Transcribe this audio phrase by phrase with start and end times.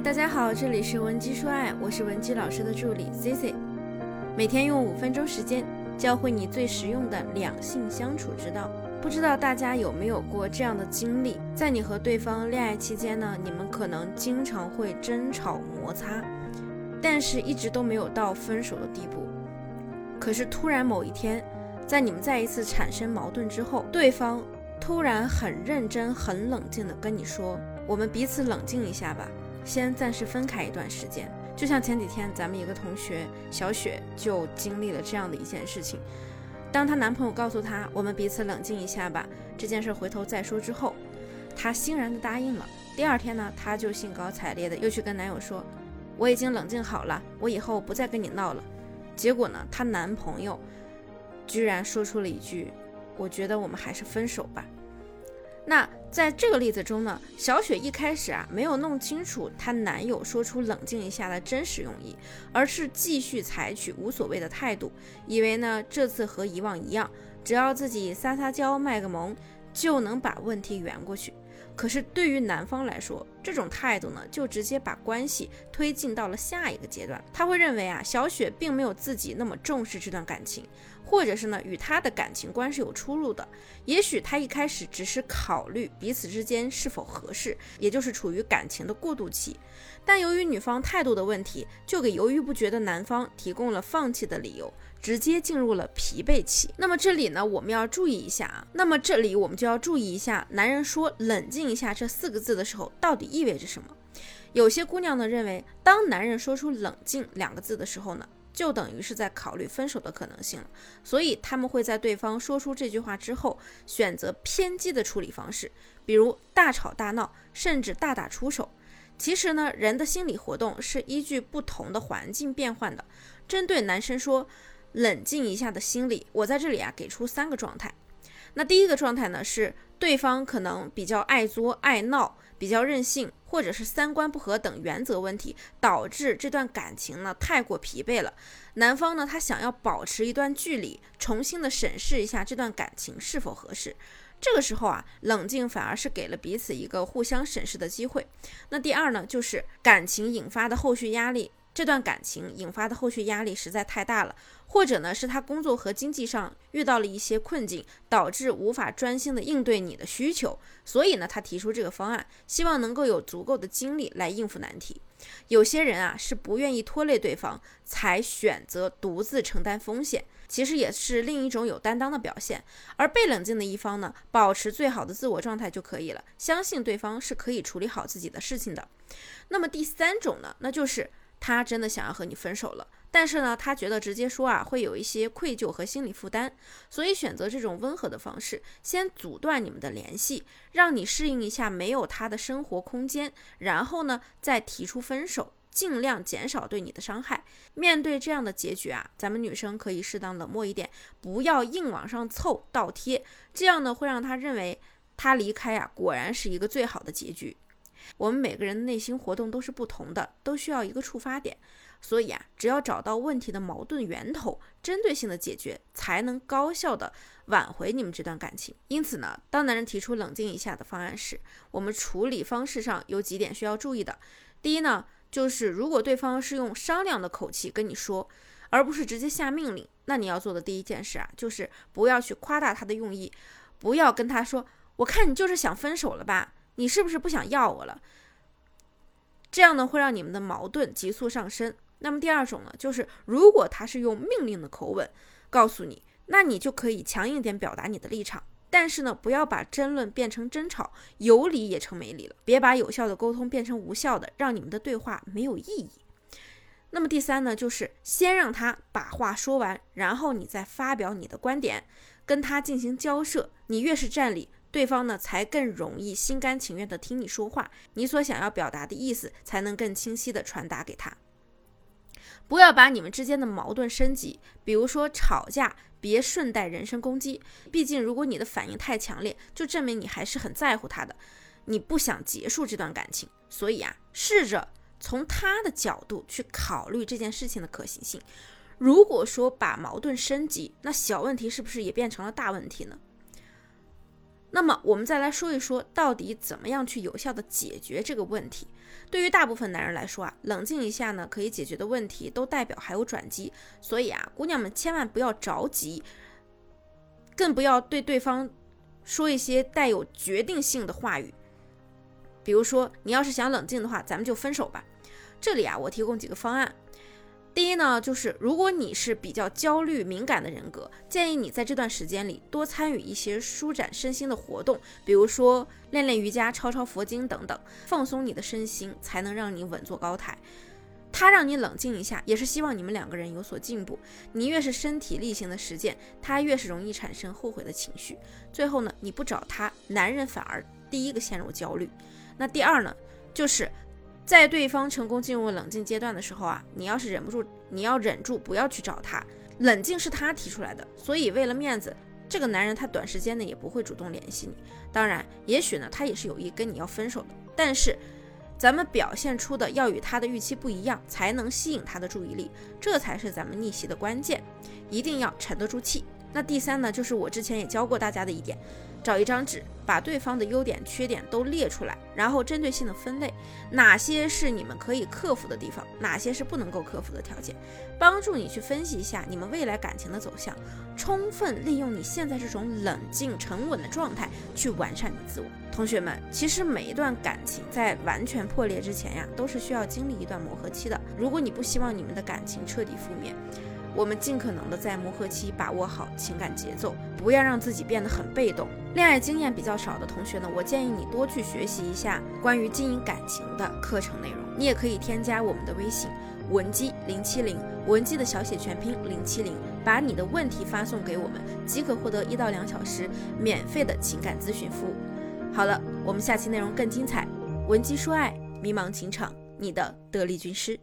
[0.00, 3.52] 大家好，这里是文姬说爱，我是文姬老师的助理 Cici，
[4.36, 5.64] 每天用五分钟时间
[5.98, 8.70] 教会你最实用的两性相处之道。
[9.02, 16.22] 不知道大家有没有过这样的经历，在你和对方恋爱期间呢，你们可能经常会争吵摩擦，
[17.02, 19.26] 但是一直都没有到分手的地步。
[20.20, 21.44] 可是突然某一天，
[21.88, 24.40] 在你们再一次产生矛盾之后，对方
[24.80, 29.28] 突然很认真、很冷静地跟你说：“我们彼此冷静一下吧。”
[29.68, 36.00] 先暂时分开一段时间，就像前几天咱们一个同学小雪就经历了这样的一件事情。
[36.72, 39.28] 当她男朋友告诉她“我们彼此冷静一下吧，
[39.58, 40.94] 这件事回头再说”之后，
[41.54, 42.66] 她欣然的答应了。
[42.96, 45.62] 第二天呢，她就兴高采烈的又去跟男友说
[46.16, 48.64] ：“我已经冷静好了，我以后不再跟你闹了。”
[49.14, 50.58] 结果呢，她男朋友
[51.46, 52.72] 居然说出了一句
[53.18, 54.64] ：“我觉得我们还是分手吧。”
[55.68, 62.16] 那在这个例子中呢，小雪一开始啊没有弄清楚她男友说出冷静一下的真实用意，
[62.54, 64.90] 而是继续采取无所谓的态度，
[65.26, 67.10] 以为呢这次和以往一样，
[67.44, 69.36] 只要自己撒撒娇卖个萌，
[69.74, 71.34] 就能把问题圆过去。
[71.76, 77.22] 可是对于男方来说，这种态度呢，就直接把关系推进到了下一个阶段。
[77.32, 80.66] 他会认为啊，小雪并没有自己那么重视这段感情。
[81.04, 83.48] 或者是呢，与他的感情观是有出入的。
[83.86, 89.58] 也许他一开始只是考虑彼此之间是否合适，也就是处于感情的过渡期。
[90.04, 96.68] 但由于女方态度的问题，就给犹豫不决的男方提供了放弃的理由，直接进入了疲惫期。
[96.76, 98.66] 那么这里呢，我们要注意一下啊。
[98.74, 103.88] 那么这里我们就要注意一下，男人说“冷静一下”这四个字的时候，到底意意味着什么？
[104.52, 108.28] 有些姑娘呢认为，当男人说出“冷静”两个字的时候呢。
[108.50, 110.68] 就等于是在考虑分手的可能性了，
[111.04, 115.70] 所以他们会在对方说出这句话之后，选择偏激的处理方式，
[116.04, 118.68] 比如大吵大闹，甚至大打出手。
[119.16, 123.04] 其实呢，人的心理活动是依据不同的环境变换的。
[123.46, 124.48] 针对男生说
[124.90, 127.94] 冷静一下的心理，我在这里啊给出三个状态。
[128.58, 132.36] 那第一个状态呢是对方可能比较爱作爱闹。
[132.58, 138.34] 比较任性，或者是三观不合等原则问题，导致这段感情呢太过疲惫了。
[138.74, 143.94] 男方呢，他想要保持一段距离，重新的审视一下这段感情是否合适。
[144.40, 148.26] 这个时候啊，冷静反而是给了彼此一个互相审视的机会。
[148.70, 151.52] 那第二呢，就是感情引发的后续压力。
[151.78, 154.34] 这段感情引发的后续压力实在太大了，
[154.66, 165.00] 或者呢是他工作和经济上遇到了一些困境，导致无法专心的应对你的需求，所以呢他提出这个方案，希望能够有足够的精力来应付难题。
[165.46, 172.64] 有些人啊是不愿意拖累对方，才选择独自承担风险，其实也是另一种有担当的表现。
[172.96, 178.88] 而被冷静的一方呢，保持最好的自我状态就可以了，相信对方是可以处理好自己的事情的。
[179.50, 181.08] 那么第三种呢，那就是。
[181.40, 186.52] 他真的想要和你分手了，但是呢，他觉得直接说啊会有一些愧疚和心理负担，
[186.90, 197.44] 所以选择这种温和的方式，先阻断你们的联系，让你适应一下没有他的生活空间，然后呢再提出分手，尽量减少对你的伤害。
[197.74, 200.90] 面对这样的结局啊，咱们女生可以适当冷漠一点，
[201.20, 204.78] 不要硬往上凑倒贴，这样呢会让他认为
[205.16, 207.56] 他离开啊果然是一个最好的结局。
[208.16, 211.56] 我们每个人的内心活动都是不同的，都需要一个触发点，
[212.00, 217.12] 所以啊，只要找到问题的矛盾源头，针对性的解决，才能高效的
[217.46, 218.74] 挽回你们这段感情。
[218.88, 224.18] 因此呢，当男人提出冷静一下的方案时，我们处理方式上有几点需要注意的。
[224.60, 228.28] 第一呢，就是如果对方是用商量的口气跟你说，
[228.70, 233.32] 而不是直接下命令，那你要做的第一件事啊，就是不要去夸大他的用意，
[233.78, 234.66] 不要跟他说，
[234.96, 236.52] 我看你就是想分手了吧。
[236.78, 238.00] 你是不是不想要我了？
[239.50, 241.74] 这样呢会让你们的矛盾急速上升。
[241.98, 245.10] 那么第二种呢，就是如果他是用命令的口吻
[245.50, 252.36] 告诉你，那你就可以强硬点表达你的立场，但是呢，不要把争论变成争吵，有理也成没理了。
[252.44, 255.90] 别把有效的沟通变成无效的，让你们的对话没有意义。
[256.90, 261.84] 那么第三呢，就是先让他把话说完，然后你再发表你的观点，
[262.24, 263.50] 跟他进行交涉。
[263.66, 264.48] 你越是占理。
[264.78, 271.16] 对方呢，才更容易心甘情愿地听你说话，你所想要表达的意思才能更清晰地传达给他。
[272.46, 277.42] 不要把你们之间的矛盾升级，比如说吵架，别顺带人身攻击。
[277.72, 281.16] 毕竟，如果你的反应太强烈，就证明你还是很在乎他的，
[281.64, 283.28] 你不想结束这段感情。
[283.48, 284.68] 所以啊，试着
[285.00, 288.22] 从他的角度去考虑这件事情的可行性。
[288.78, 292.96] 如果说把矛盾升级，那小问题是不是也变成了大问题呢？
[294.50, 298.66] 那么我们再来说一说，到底怎么样去有效的解决这个问题？
[299.10, 303.52] 对于大部分男人来说啊，冷静一下呢，可以解决的问题都代表还有转机。
[303.80, 306.02] 所以啊，姑娘们千万不要着急，
[307.36, 308.48] 更不要对对方
[309.04, 311.32] 说一些带有决定性的话语。
[312.42, 314.82] 比如说，你要是想冷静的话，咱们就分手吧。
[315.40, 316.74] 这里啊，我提供几个方案。
[317.58, 330.38] 第一呢，就是如果你是比较焦虑敏感的人格，建议你在这段时间里多参与一些舒展身心的活动，比如说练练瑜伽、抄抄佛经等等，放松你的身心，才能让你稳坐高台。
[331.10, 333.98] 他让你冷静一下，也是希望你们两个人有所进步。
[334.32, 338.16] 你越是身体力行的实践，他越是容易产生后悔的情绪。
[338.52, 341.90] 最后呢，你不找他，男人反而第一个陷入焦虑。
[342.36, 342.94] 那第二呢，
[343.34, 343.68] 就是。
[344.28, 349.24] 在对方成功进入冷静阶段的时候啊，你要是忍不住，你要忍住，不要去找他。
[349.60, 351.96] 冷静是他提出来的，所以为了面子，
[352.28, 354.54] 这个男人他短时间内也不会主动联系你。
[354.92, 357.28] 当然，也许呢，他也是有意跟你要分手的。
[357.56, 357.96] 但是，
[358.58, 364.44] 咱们表现出的要与他的预期不一样，才能吸引他的注意力，这才是咱们逆袭的关键。
[364.90, 366.04] 一定要沉得住气。
[366.34, 368.58] 那第三呢，就是我之前也教过大家的一点。
[369.02, 373.32] 找一张纸，把对方的优点、缺点都列出来，然后针对性的分类，
[373.70, 377.56] 哪些是你们可以克服的地方，哪些是不能够克服的条件，
[377.98, 380.54] 帮助你去分析一下你们未来感情的走向，
[380.96, 385.46] 充分利用你现在这种冷静沉稳的状态去完善你自我。
[385.72, 391.00] 同学们，其实每一段感情在完全破裂之前呀，都是需要经历一段磨合期的。
[391.16, 393.32] 如果你不希望你们的感情彻底覆灭，
[393.94, 398.68] 我们尽可能的在磨合期把握好情感节奏，不要让自己变得很被动。
[398.94, 404.38] 恋爱经验比较少的同学呢，我建议你多去学习一下关于经营感情的课程内容。
[404.56, 406.10] 你也可以添加我们的微信
[406.50, 407.56] 文姬零七零，
[407.86, 409.54] 文姬的小写全拼零七零，
[409.84, 413.08] 把你的问题发送给我们，即可获得一到两小时
[413.38, 414.94] 免费的情感咨询服务。
[415.52, 417.26] 好了，我们下期内容更精彩，
[417.68, 418.32] 文姬说爱，
[418.62, 420.78] 迷茫情场，你的得力军师。